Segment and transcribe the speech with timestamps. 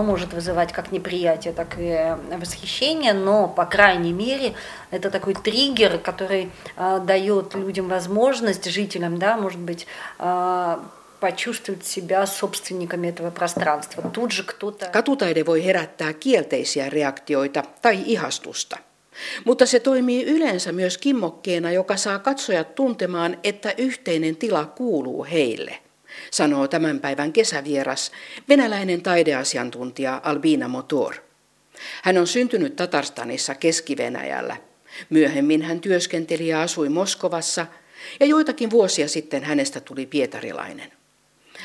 [0.00, 4.54] оно может вызывать как неприятие, так и восхищение, но, по крайней мере,
[4.90, 6.50] это такой триггер, который
[7.04, 9.86] дает людям возможность, жителям, да, может быть,
[11.20, 14.10] почувствовать себя собственниками этого пространства.
[14.10, 14.86] Тут же кто-то...
[14.86, 18.78] Katutaide voi herättää kielteisiä reaktioita tai ihastusta.
[19.44, 25.78] Mutta se toimii yleensä myös kimmokkeena, joka saa katsojat tuntemaan, että yhteinen tila kuuluu heille,
[26.30, 28.12] sanoo tämän päivän kesävieras,
[28.48, 31.14] venäläinen taideasiantuntija Albina Motor.
[32.02, 34.56] Hän on syntynyt Tatarstanissa Keski-Venäjällä.
[35.10, 37.66] Myöhemmin hän työskenteli ja asui Moskovassa,
[38.20, 40.92] ja joitakin vuosia sitten hänestä tuli pietarilainen.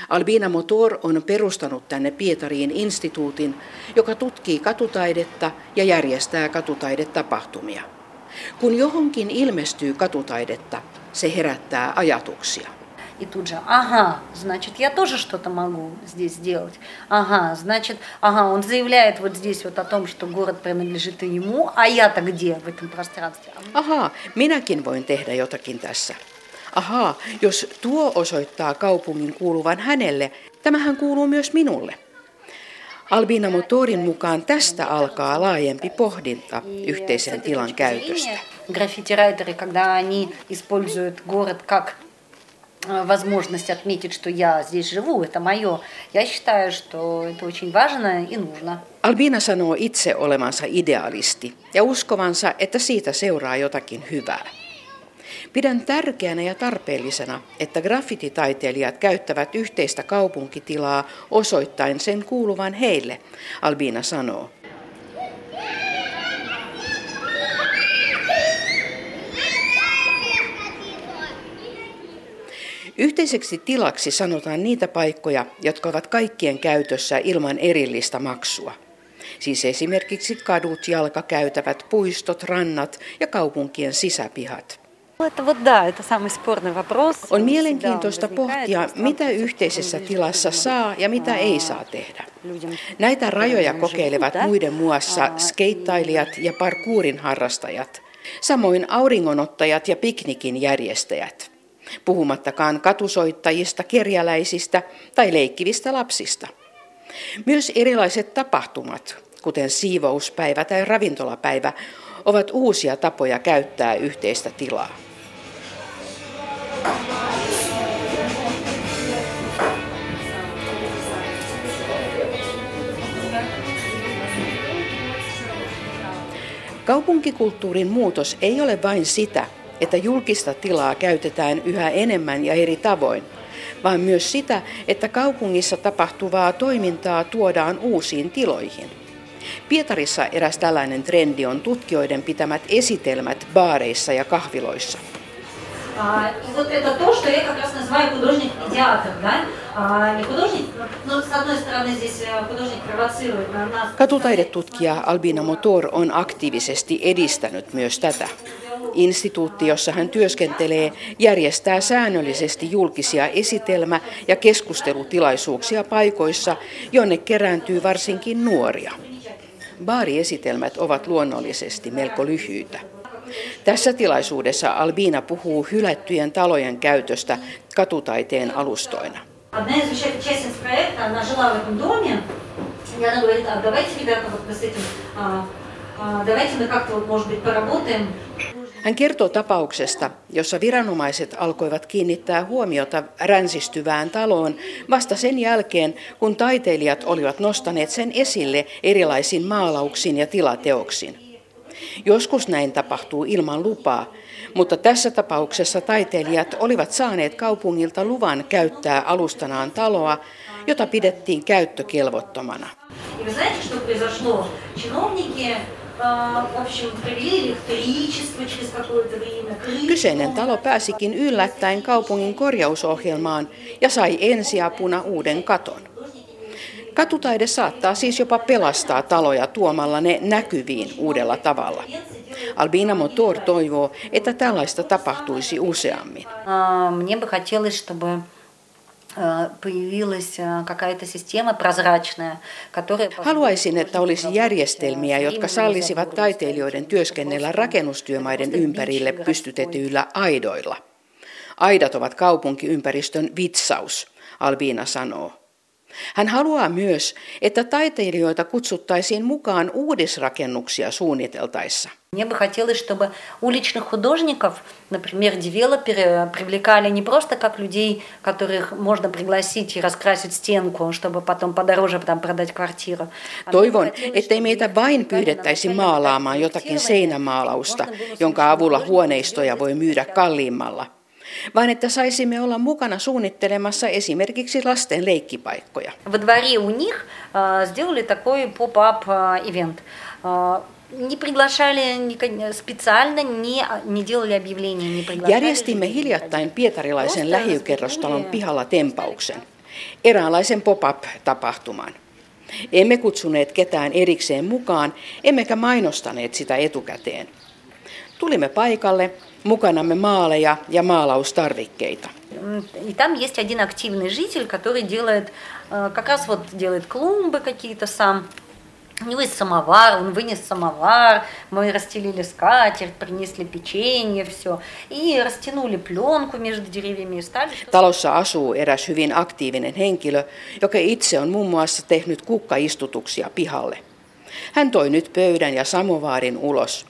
[0.10, 3.56] Albina Motor on perustanut tänne Pietariin instituutin,
[3.96, 7.82] joka tutkii katutaidetta ja järjestää katutaidetapahtumia.
[8.60, 10.82] Kun johonkin ilmestyy katutaidetta,
[11.14, 12.70] se herättää ajatuksia
[13.19, 16.75] И тут же, ага, значит, я тоже что-то могу здесь сделать.
[17.09, 21.87] Ага, значит, ага, он заявляет вот здесь вот о том, что город принадлежит ему, а
[21.87, 23.53] я-то где в этом пространстве?
[23.75, 26.15] Ага, minäkin voin tehdä jotakin tässä.
[26.75, 31.95] Ahaa, jos tuo osoittaa kaupungin kuuluvan hänelle, tämähän kuuluu myös minulle.
[33.11, 38.39] Albina Motorin mukaan tästä alkaa laajempi pohdinta yhteisen tilan käytöstä.
[38.73, 41.97] Граффити-райтеры, когда они используют город как
[42.89, 45.81] возможность отметить, что я здесь живу, это мое.
[46.13, 48.83] Я считаю, что это очень важно и нужно.
[49.03, 54.47] Albina sanoo itse olevansa idealisti ja uskovansa, että siitä seuraa jotakin hyvää.
[55.53, 63.21] Pidän tärkeänä ja tarpeellisena, että graffititaiteilijat käyttävät yhteistä kaupunkitilaa osoittain sen kuuluvan heille,
[63.63, 64.51] Albina sanoo.
[72.98, 78.74] Yhteiseksi tilaksi sanotaan niitä paikkoja, jotka ovat kaikkien käytössä ilman erillistä maksua.
[79.40, 84.80] Siis esimerkiksi kadut, jalkakäytävät, puistot, rannat ja kaupunkien sisäpihat.
[87.30, 92.24] On mielenkiintoista pohtia, mitä yhteisessä tilassa saa ja mitä ei saa tehdä.
[93.00, 98.02] Näitä rajoja kokeilevat muiden muassa skeittailijat ja parkourin harrastajat,
[98.42, 101.55] samoin auringonottajat ja piknikin järjestäjät,
[102.06, 104.84] puhumattakaan katusoittajista, kerjäläisistä
[105.16, 106.48] tai leikkivistä lapsista.
[107.46, 111.74] Myös erilaiset tapahtumat, kuten siivouspäivä tai ravintolapäivä,
[112.26, 114.98] ovat uusia tapoja käyttää yhteistä tilaa.
[126.86, 129.46] Kaupunkikulttuurin muutos ei ole vain sitä,
[129.81, 133.23] että julkista tilaa käytetään yhä enemmän ja eri tavoin,
[133.85, 138.91] vaan myös sitä, että kaupungissa tapahtuvaa toimintaa tuodaan uusiin tiloihin.
[139.69, 144.99] Pietarissa eräs tällainen trendi on tutkijoiden pitämät esitelmät baareissa ja kahviloissa.
[146.49, 149.45] И вот это то, что я как раз называю художник-медиатор, да?
[150.17, 150.67] Не художник,
[151.05, 153.95] но с одной стороны здесь художник провоцирует на нас.
[153.97, 158.29] Katutaidetutkija Albina Motor on aktiivisesti edistänyt myös tätä.
[158.96, 166.56] Instituutti, jossa hän työskentelee, järjestää säännöllisesti julkisia esitelmä- ja keskustelutilaisuuksia paikoissa,
[166.92, 168.92] jonne kerääntyy varsinkin nuoria.
[169.86, 172.80] Baariesitelmät ovat luonnollisesti melko lyhyitä.
[173.64, 177.38] Tässä tilaisuudessa Albina puhuu hylättyjen talojen käytöstä
[177.76, 179.20] katutaiteen alustoina.
[188.86, 194.56] Hän kertoo tapauksesta, jossa viranomaiset alkoivat kiinnittää huomiota ränsistyvään taloon
[194.90, 201.40] vasta sen jälkeen, kun taiteilijat olivat nostaneet sen esille erilaisin maalauksin ja tilateoksin.
[202.06, 204.14] Joskus näin tapahtuu ilman lupaa,
[204.54, 210.18] mutta tässä tapauksessa taiteilijat olivat saaneet kaupungilta luvan käyttää alustanaan taloa,
[210.68, 212.70] jota pidettiin käyttökelvottomana.
[219.87, 223.49] Kyseinen talo pääsikin yllättäen kaupungin korjausohjelmaan
[223.81, 225.81] ja sai ensiapuna uuden katon.
[226.95, 231.85] Katutaide saattaa siis jopa pelastaa taloja tuomalla ne näkyviin uudella tavalla.
[232.57, 236.27] Albina Motor toivoo, että tällaista tapahtuisi useammin.
[236.91, 238.07] Мне бы хотелось, чтобы
[243.18, 250.78] Haluaisin, että olisi järjestelmiä, jotka sallisivat taiteilijoiden työskennellä rakennustyömaiden ympärille pystytetyillä aidoilla.
[251.58, 254.08] Aidat ovat kaupunkiympäristön vitsaus,
[254.40, 255.45] Albina sanoo.
[256.15, 261.91] Hän haluaa myös, että taiteilijoita kutsuttaisiin mukaan uudisrakennuksia suunniteltaessa.
[262.17, 269.09] Мне бы хотелось, чтобы уличных художников, например, девелоперы привлекали не просто как людей, которых можно
[269.09, 273.07] пригласить и раскрасить стенку, чтобы потом подороже там продать квартиру.
[273.53, 277.87] Toivon, ettei meitä vain pyydettäisi maalaamaan jotakin seinämaalausta,
[278.21, 280.94] jonka avulla huoneistoja voi myydä kalliimmalla
[281.55, 285.93] vaan että saisimme olla mukana suunnittelemassa esimerkiksi lasten leikkipaikkoja.
[286.13, 287.07] Во дворе у них
[287.65, 289.05] сделали такой pop-up
[289.45, 289.83] event.
[290.93, 295.33] Не приглашали специально, не, не делали объявления, не приглашали.
[295.33, 299.43] Järjestimme hiljattain pietarilaisen lähiökerrostalon pihalla tempauksen,
[300.05, 301.95] eräänlaisen pop-up-tapahtuman.
[302.73, 304.95] Emme kutsuneet ketään erikseen mukaan,
[305.25, 307.29] emmekä mainostaneet sitä etukäteen.
[308.19, 309.11] Tulimme paikalle
[309.45, 312.09] mukanamme maaleja ja maalaustarvikkeita.
[312.89, 315.33] И там есть один активный житель, который делает,
[315.69, 318.29] как раз вот делает клумбы какие-то сам.
[319.03, 324.61] У него есть самовар, он вынес самовар, мы расстелили скатерть, принесли печенье, все.
[324.91, 327.51] И растянули пленку между деревьями и стали...
[327.71, 330.25] Talossa asuu eräs hyvin aktiivinen henkilö,
[330.63, 333.79] joka itse on muun muassa tehnyt kukkaistutuksia pihalle.
[334.53, 336.87] Hän toi nyt pöydän ja samovaarin ulos.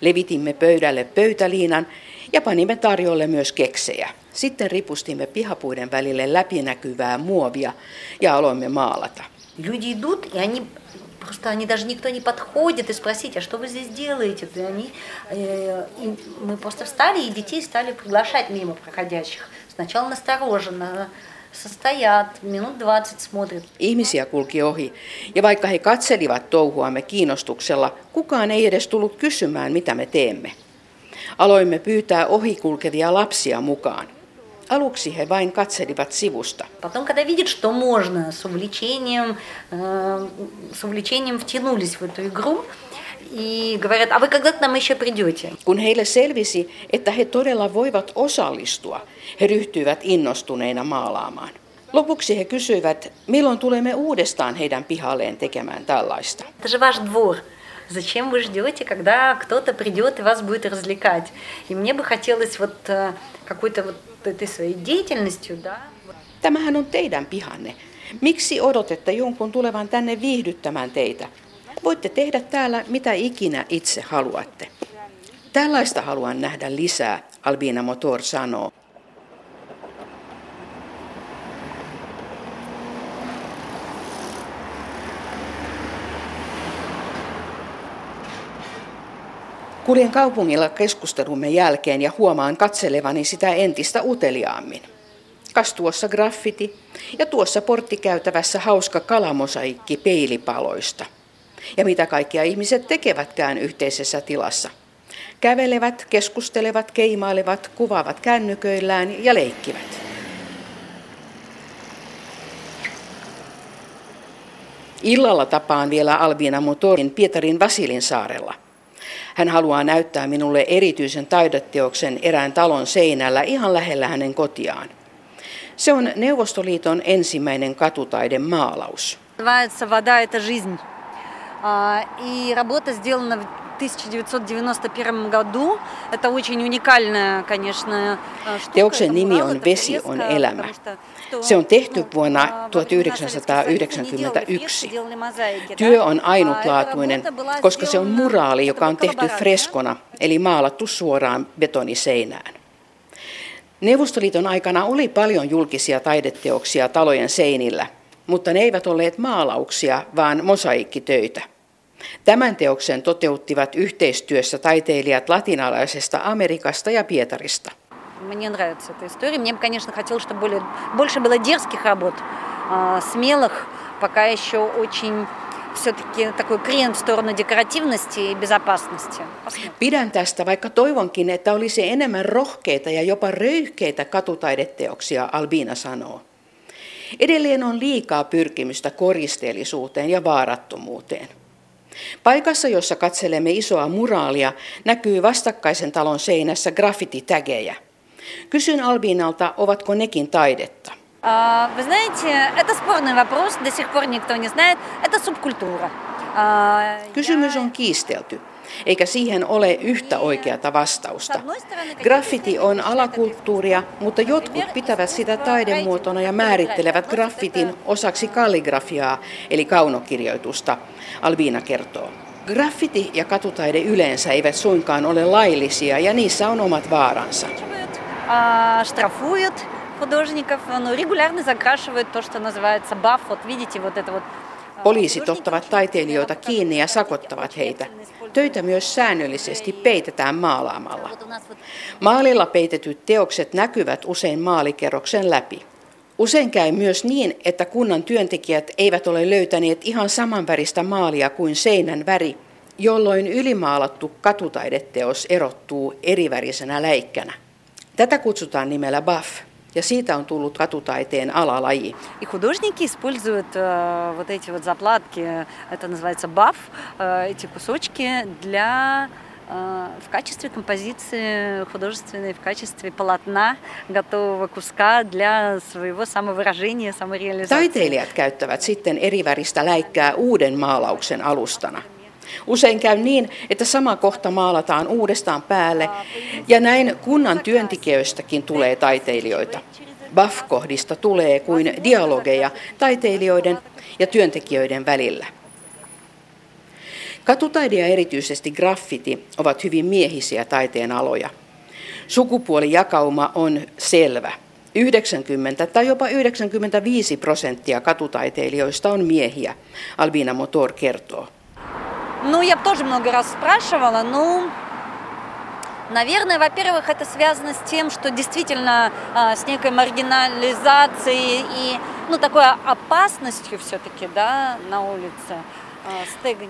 [0.00, 1.86] Levitimme pöydälle pöytäliinan
[2.32, 4.08] ja panimme tarjolle myös keksejä.
[4.32, 7.72] Sitten ripustimme pihapuiden välille läpinäkyvää muovia
[8.20, 9.24] ja aloimme maalata.
[9.58, 10.62] Люди идут, и они
[11.20, 14.48] просто они даже никто не подходит и спросить, а что вы здесь делаете?
[14.54, 14.92] И они,
[15.30, 19.48] э, и мы просто встали и детей стали приглашать мимо проходящих.
[19.74, 21.10] Сначала настороженно,
[21.54, 23.64] стоят, minut 20 смотрят.
[23.78, 24.92] Ihmisiä kulki ohi,
[25.34, 30.52] ja vaikka he katselivat touhuamme kiinnostuksella, kukaan ei edes tullut kysymään, mitä me teemme.
[31.38, 34.08] Aloimme pyytää ohikulkevia lapsia mukaan.
[34.68, 36.66] Aluksi he vain katselivat sivusta.
[36.80, 39.36] Потом, когда видят, что можно, с увлечением,
[39.72, 40.28] э,
[40.72, 42.64] с увлечением втянулись в эту игру,
[43.34, 45.52] и говорят, а вы когда к нам еще придете?
[45.64, 49.00] Kun heille selvisi, että he todella voivat osallistua,
[49.40, 51.50] he ryhtyivät innostuneina maalaamaan.
[51.92, 56.44] Lopuksi he kysyivät, milloin tulemme uudestaan heidän pihalleen tekemään tällaista.
[56.58, 57.36] Это же ваш двор.
[57.88, 61.32] Зачем вы ждете, когда кто-то придет и вас будет развлекать?
[61.68, 63.12] И мне бы хотелось вот э,
[63.44, 65.76] какой-то вот этой своей деятельностью, да.
[66.42, 67.74] Tämähän on teidän pihanne.
[68.20, 71.28] Miksi odotette jonkun tulevan tänne viihdyttämään teitä?
[71.83, 74.67] Voitte tehdä täällä mitä ikinä itse haluatte.
[75.53, 78.71] Tällaista haluan nähdä lisää, Albina Motor sanoo.
[89.85, 94.81] Kuljen kaupungilla keskustelumme jälkeen ja huomaan katselevani sitä entistä uteliaammin.
[95.53, 96.75] Kas tuossa graffiti
[97.19, 101.05] ja tuossa porttikäytävässä hauska kalamosaikki peilipaloista
[101.76, 104.70] Ja mitä kaikkia ihmiset tekevätkään yhteisessä tilassa.
[105.40, 110.00] Kävelevät, keskustelevat, keimailevat, kuvaavat kännyköillään ja leikkivät.
[115.02, 118.70] Illalla tapaan vielä Albiina Motorin Pietarin Vasilin saarella –
[119.34, 124.88] hän haluaa näyttää minulle erityisen taideteoksen erään talon seinällä ihan lähellä hänen kotiaan.
[125.76, 129.18] Se on Neuvostoliiton ensimmäinen katutaiden maalaus.
[129.90, 130.93] Вода – это жизнь.
[132.24, 133.46] И работа сделана
[133.78, 135.78] 1991 году.
[136.12, 138.18] Это очень уникальная, конечно,
[138.58, 138.74] штука.
[138.74, 140.64] Teoksen nimi on Vesi on elämä.
[141.40, 144.90] Se on tehty vuonna 1991.
[145.76, 147.22] Työ on ainutlaatuinen,
[147.60, 152.54] koska se on muraali, joka on tehty freskona, eli maalattu suoraan betoniseinään.
[153.80, 157.86] Neuvostoliiton aikana oli paljon julkisia taideteoksia talojen seinillä,
[158.26, 161.40] mutta ne eivät olleet maalauksia, vaan mosaikkitöitä.
[162.24, 167.72] Tämän teoksen toteuttivat yhteistyössä taiteilijat latinalaisesta Amerikasta ja Pietarista.
[168.20, 169.38] Мне нравится эта история.
[169.38, 170.62] Мне бы, конечно, хотелось, чтобы более,
[170.96, 172.14] больше было дерзких работ,
[173.12, 173.66] смелых,
[174.00, 175.26] пока еще очень
[175.74, 179.22] все-таки такой крен в сторону декоративности и безопасности.
[179.78, 186.20] Pidän tästä, vaikka toivonkin, että olisi enemmän rohkeita ja jopa röyhkeitä katutaideteoksia, Albina sanoo.
[187.20, 191.28] Edelleen on liikaa pyrkimystä koristeellisuuteen ja vaarattomuuteen.
[192.22, 194.52] Paikassa, jossa katselemme isoa muraalia,
[194.84, 197.74] näkyy vastakkaisen talon seinässä graffititägejä.
[198.50, 200.92] Kysyn Albinalta, ovatko nekin taidetta.
[201.76, 204.78] Вы знаете, это спорный вопрос, до сих пор никто не знает.
[205.02, 205.90] Это субкультура.
[207.12, 208.40] Kysymys on kiistelty.
[208.86, 211.40] eikä siihen ole yhtä oikeata vastausta.
[212.02, 219.18] Graffiti on alakulttuuria, mutta jotkut pitävät sitä taidemuotona ja määrittelevät graffitin osaksi kalligrafiaa,
[219.50, 220.76] eli kaunokirjoitusta,
[221.22, 222.10] Albiina kertoo.
[222.46, 227.46] Graffiti ja katutaide yleensä eivät suinkaan ole laillisia ja niissä on omat vaaransa.
[228.84, 229.66] Штрафуют
[229.98, 233.20] художников, ну, регулярно закрашивают то, что называется баф.
[233.28, 234.22] Вот видите, вот это вот
[234.85, 237.85] Poliisit ottavat taiteilijoita kiinni ja sakottavat heitä.
[238.33, 241.09] Töitä myös säännöllisesti peitetään maalaamalla.
[241.99, 245.65] Maalilla peitetyt teokset näkyvät usein maalikerroksen läpi.
[246.17, 252.05] Usein käy myös niin, että kunnan työntekijät eivät ole löytäneet ihan samanväristä maalia kuin seinän
[252.05, 252.37] väri,
[252.77, 257.33] jolloin ylimaalattu katutaideteos erottuu erivärisenä läikkänä.
[257.95, 259.27] Tätä kutsutaan nimellä buff
[259.74, 261.96] ja siitä on tullut katutaiteen alalaji.
[262.20, 266.56] И художники используют э, вот эти вот заплатки, это называется баф,
[266.98, 269.08] э, эти кусочки для
[269.48, 273.56] э, в качестве композиции художественной, в качестве полотна
[273.88, 277.68] готового куска для своего самовыражения, самореализации.
[277.68, 281.82] Taiteilijat käyttävät sitten eriväristä läikkää uuden maalauksen alustana.
[282.47, 285.89] Usein käy niin, että sama kohta maalataan uudestaan päälle
[286.47, 289.59] ja näin kunnan työntekijöistäkin tulee taiteilijoita.
[290.15, 293.57] Buff-kohdista tulee kuin dialogeja taiteilijoiden
[293.99, 295.25] ja työntekijöiden välillä.
[297.23, 301.29] Katutaide ja erityisesti graffiti ovat hyvin miehisiä taiteen aloja.
[302.07, 304.31] Sukupuolijakauma on selvä.
[304.75, 309.55] 90 tai jopa 95 prosenttia katutaiteilijoista on miehiä,
[309.97, 311.27] Albina Motor kertoo.
[312.24, 314.50] Ну, я бы тоже много раз спрашивала, ну,
[315.90, 322.44] Наверное, во-первых, это связано с тем, что действительно а, с некой маргинализацией и ну, такой
[322.64, 325.34] опасностью все-таки да, на улице.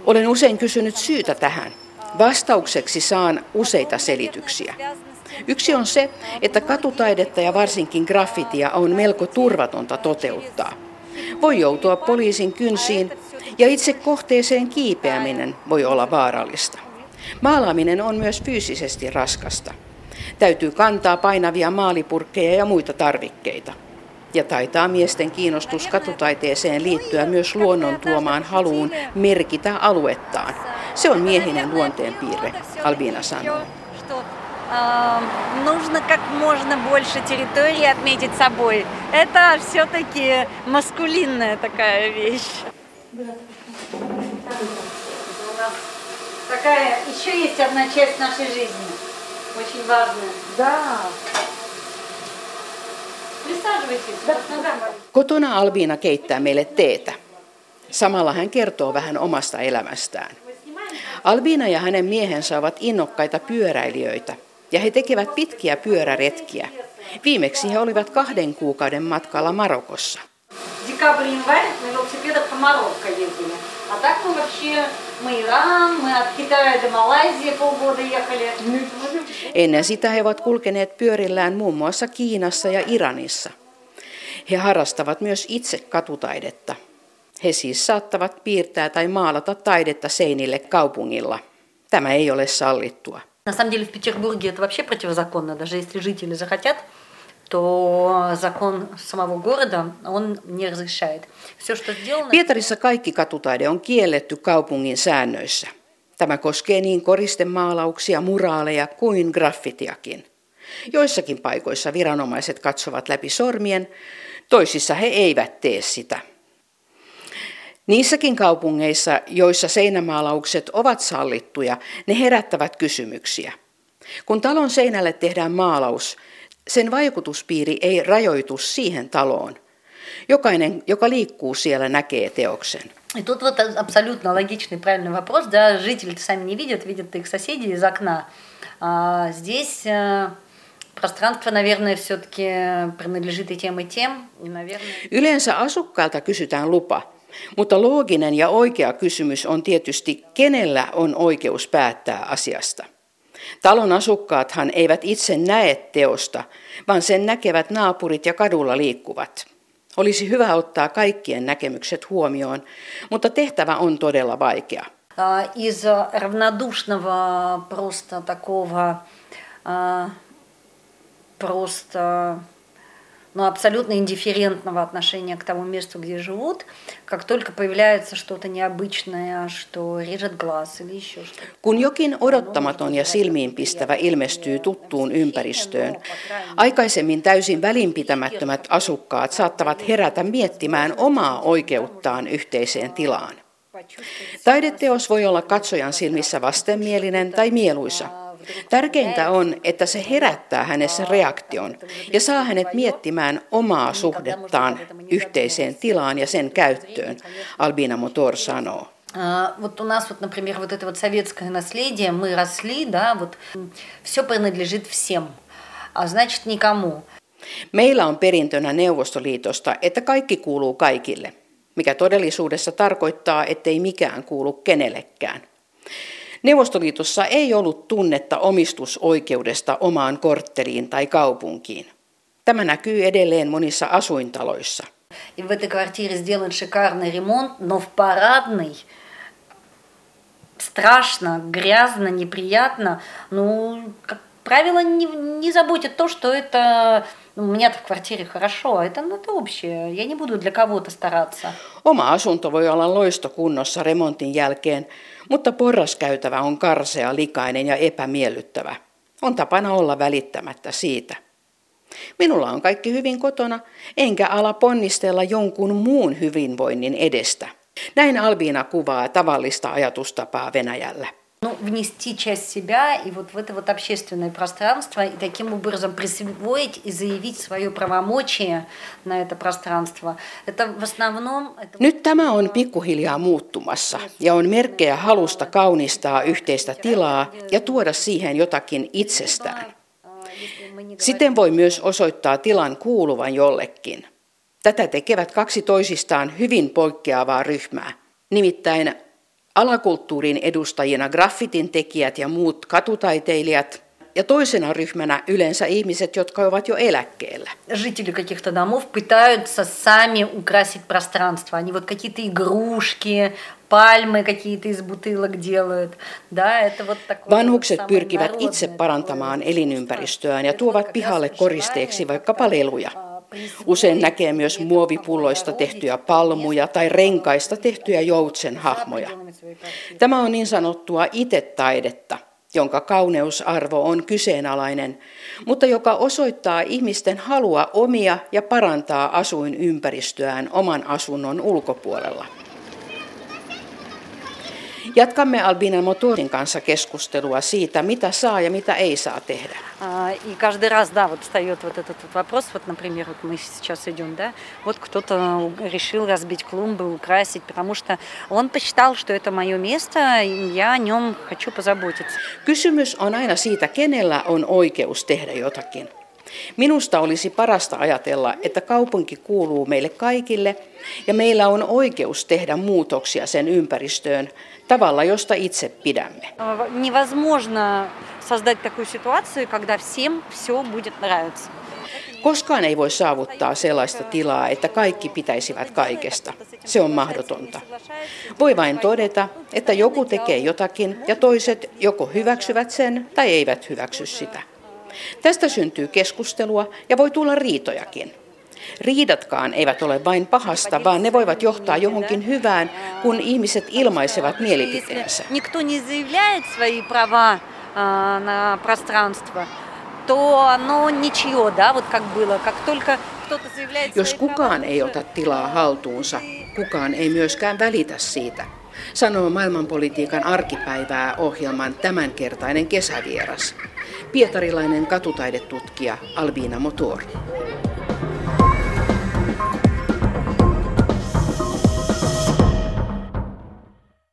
[0.06, 1.72] Olen usein kysynyt syytä tähän.
[2.18, 4.74] Vastaukseksi saan useita selityksiä.
[5.46, 6.10] Yksi on se,
[6.42, 10.72] että katutaidetta ja varsinkin graffitia on melko turvatonta toteuttaa.
[11.42, 13.12] Voi joutua poliisin kynsiin
[13.58, 16.78] ja itse kohteeseen kiipeäminen voi olla vaarallista.
[17.40, 19.74] Maalaaminen on myös fyysisesti raskasta.
[20.38, 23.72] Täytyy kantaa painavia maalipurkkeja ja muita tarvikkeita.
[24.34, 30.54] Ja taitaa miesten kiinnostus katutaiteeseen liittyä myös luonnon tuomaan haluun merkitä aluettaan.
[30.94, 32.52] Se on miehinen luonteenpiirre,
[32.84, 33.58] Albina sanoo.
[35.64, 38.86] нужно как можно больше территории отметить собой.
[39.12, 42.48] Это все-таки маскулинная такая вещь.
[46.48, 48.86] Такая еще есть одна часть нашей жизни,
[49.56, 50.30] очень важная.
[50.58, 51.00] Да.
[55.12, 57.12] Kotona Albiina keittää meille teetä.
[57.90, 60.36] Samalla hän kertoo vähän omasta elämästään.
[61.24, 64.34] Albiina ja hänen miehensä ovat innokkaita pyöräilijöitä
[64.72, 66.68] ja he tekevät pitkiä pyöräretkiä.
[67.24, 70.20] Viimeksi he olivat kahden kuukauden matkalla Marokossa.
[70.86, 73.54] Декабрь-январь на велосипедах по Марокко ездили.
[73.92, 74.84] А так мы вообще,
[75.22, 78.52] мы Иран, мы от Китая до Малайзии полгоda ехали.
[79.54, 83.50] Ennen sitä he ovat kulkeneet pyörillään muun muassa Kiinassa ja Iranissa.
[84.50, 86.74] He harrastavat myös itse katutaidetta.
[87.44, 91.38] He siis saattavat piirtää tai maalata taidetta seinille kaupungilla.
[91.90, 93.20] Tämä ei ole sallittua.
[93.46, 96.76] На самом деле в Петербурге это вообще противозаконно, даже если жители захотят,
[97.50, 101.28] то закон самого города он не разрешает.
[101.58, 102.30] Все, что сделано...
[102.30, 105.68] Pietarissa kaikki katutaide on kielletty kaupungin säännöissä.
[106.18, 110.24] Tämä koskee niin koristemaalauksia, muraaleja kuin graffitiakin.
[110.92, 113.88] Joissakin paikoissa viranomaiset katsovat läpi sormien,
[114.48, 116.20] toisissa he eivät tee sitä.
[117.86, 123.52] Niissäkin kaupungeissa, joissa seinämaalaukset ovat sallittuja, ne herättävät kysymyksiä.
[124.26, 126.16] Kun talon seinälle tehdään maalaus,
[126.68, 129.56] sen vaikutuspiiri ei rajoitu siihen taloon.
[130.28, 132.90] Jokainen, joka liikkuu siellä, näkee teoksen.
[133.16, 137.66] И тут вот абсолютно логичный, правильный вопрос, да, жители сами не видят, видят их соседи
[137.66, 138.28] из окна.
[138.80, 140.28] А здесь э,
[140.94, 142.48] пространство, наверное, все-таки
[142.98, 144.30] принадлежит и тем, и тем.
[144.44, 144.94] И, наверное...
[145.10, 147.12] Yleensä asukkaalta kysytään lupa,
[147.56, 152.84] mutta looginen ja oikea kysymys on tietysti, kenellä on oikeus päättää asiasta.
[153.62, 156.44] Talon asukkaathan eivät itse näe teosta,
[156.88, 159.46] vaan sen näkevät naapurit ja kadulla liikkuvat.
[159.96, 162.62] Olisi hyvä ottaa kaikkien näkemykset huomioon,
[163.10, 164.86] mutta tehtävä on todella vaikea.
[165.54, 168.94] Из равнодушного просто такого
[171.38, 172.38] просто
[173.34, 176.66] но абсолютно индифферентного отношения к тому месту, где живут,
[177.04, 181.46] как только появляется что-то необычное, что режет глаз или еще что-то.
[181.62, 185.96] Kun jokin odottamaton ja silmiinpistävä ilmestyy tuttuun ympäristöön,
[186.56, 193.34] aikaisemmin täysin välinpitämättömät asukkaat saattavat herätä miettimään omaa oikeuttaan yhteiseen tilaan.
[194.44, 198.23] Taideteos voi olla katsojan silmissä vastenmielinen tai mieluisa.
[198.70, 201.78] Tärkeintä on, että se herättää hänessä reaktion
[202.12, 204.80] ja saa hänet miettimään omaa suhdettaan
[205.10, 207.16] yhteiseen tilaan ja sen käyttöön,
[207.58, 208.88] Albina Motor sanoo.
[209.60, 213.36] Вот у нас вот, например, вот это вот советское наследие, мы росли, да, вот
[214.04, 215.24] все принадлежит всем,
[215.94, 217.02] а значит никому.
[217.72, 221.32] Meillä on perintönä Neuvostoliitosta, että kaikki kuuluu kaikille,
[221.74, 225.40] mikä todellisuudessa tarkoittaa, ettei mikään kuulu kenellekään.
[226.44, 231.86] Neuvostoliitossa ei ollut tunnetta omistusoikeudesta omaan kortteliin tai kaupunkiin.
[232.44, 234.86] Tämä näkyy edelleen monissa asuintaloissa.
[235.36, 238.76] И в этой квартире сделан шикарный ремонт, но в парадной
[240.58, 243.02] страшно, грязно, неприятно.
[243.30, 247.06] Ну, как правило, не, не заботит то, что это
[247.36, 249.94] ну, у меня-то в квартире хорошо, а это, ну, это общее.
[249.94, 251.52] Я не буду для кого-то стараться.
[251.84, 254.86] Oma asunto voi olla loistokunnossa remontin jälkeen,
[255.28, 258.76] mutta porraskäytävä on karsea, likainen ja epämiellyttävä.
[259.22, 261.16] On tapana olla välittämättä siitä.
[262.18, 263.60] Minulla on kaikki hyvin kotona,
[263.96, 267.48] enkä ala ponnistella jonkun muun hyvinvoinnin edestä.
[267.96, 271.06] Näin Albiina kuvaa tavallista ajatustapaa Venäjällä.
[271.42, 276.80] ну, внести часть себя и вот в это вот общественное пространство, и таким образом присвоить
[276.84, 278.66] и заявить свое правомочие
[279.06, 280.16] на это пространство.
[280.46, 281.56] Это в основном...
[281.58, 281.78] Это...
[281.78, 288.36] Nyt tämä on pikkuhiljaa muuttumassa ja on merkkejä halusta kaunistaa yhteistä tilaa ja tuoda siihen
[288.36, 289.74] jotakin itsestään.
[290.98, 294.06] Siten voi myös osoittaa tilan kuuluvan jollekin.
[294.62, 297.92] Tätä tekevät kaksi toisistaan hyvin poikkeavaa ryhmää,
[298.30, 298.94] nimittäin
[299.54, 303.82] alakulttuurin edustajina graffitin tekijät ja muut katutaiteilijat
[304.14, 307.50] ja toisena ryhmänä yleensä ihmiset, jotka ovat jo eläkkeellä.
[307.72, 311.58] Жители каких-то домов пытаются сами украсить пространство.
[311.58, 313.32] Они вот какие-то игрушки,
[313.68, 315.92] пальмы какие-то из бутылок делают.
[316.30, 322.90] Да, это вот такое Vanhukset pyrkivät itse parantamaan elinympäristöään ja tuovat pihalle koristeeksi vaikkapa leluja.
[323.65, 329.09] Usein näkee myös muovipulloista tehtyjä palmuja tai renkaista tehtyjä joutsenhahmoja.
[329.99, 332.17] Tämä on niin sanottua itetaidetta,
[332.53, 334.99] jonka kauneusarvo on kyseenalainen,
[335.45, 342.25] mutta joka osoittaa ihmisten halua omia ja parantaa asuinympäristöään oman asunnon ulkopuolella.
[344.96, 349.56] Jatkamme Albina Motorin kanssa keskustelua siitä, mitä saa ja mitä ei saa tehdä.
[350.24, 353.88] И каждый раз, да, вот встает вот этот вот вопрос, вот, например, вот мы сейчас
[353.88, 354.34] идем, да,
[354.66, 357.98] вот кто-то решил разбить клумбы, украсить, потому что
[358.28, 362.18] он посчитал, что это мое место, и я о нем хочу позаботиться.
[362.44, 365.88] Kysymys on aina siitä, kenellä on oikeus tehdä jotakin.
[366.56, 370.56] Minusta olisi parasta ajatella, että kaupunki kuuluu meille kaikille
[371.06, 374.28] ja meillä on oikeus tehdä muutoksia sen ympäristöön
[374.68, 376.28] tavalla, josta itse pidämme.
[376.68, 377.88] Невозможно
[378.20, 381.50] создать такую ситуацию, когда всем все будет нравиться.
[382.22, 386.32] Koskaan ei voi saavuttaa sellaista tilaa, että kaikki pitäisivät kaikesta.
[386.64, 387.60] Se on mahdotonta.
[388.38, 394.06] Voi vain todeta, että joku tekee jotakin ja toiset joko hyväksyvät sen tai eivät hyväksy
[394.06, 394.42] sitä.
[395.21, 398.13] Tästä syntyy keskustelua ja voi tulla riitojakin.
[398.81, 405.23] Riidatkaan eivät ole vain pahasta, vaan ne voivat johtaa johonkin hyvään, kun ihmiset ilmaisevat mielipiteensä.
[413.95, 416.21] Jos kukaan ei ota tilaa haltuunsa,
[416.55, 418.45] kukaan ei myöskään välitä siitä,
[418.93, 423.55] sanoo maailmanpolitiikan arkipäivää ohjelman tämänkertainen kesävieras
[424.15, 427.03] pietarilainen katutaidetutkija Albiina Motor.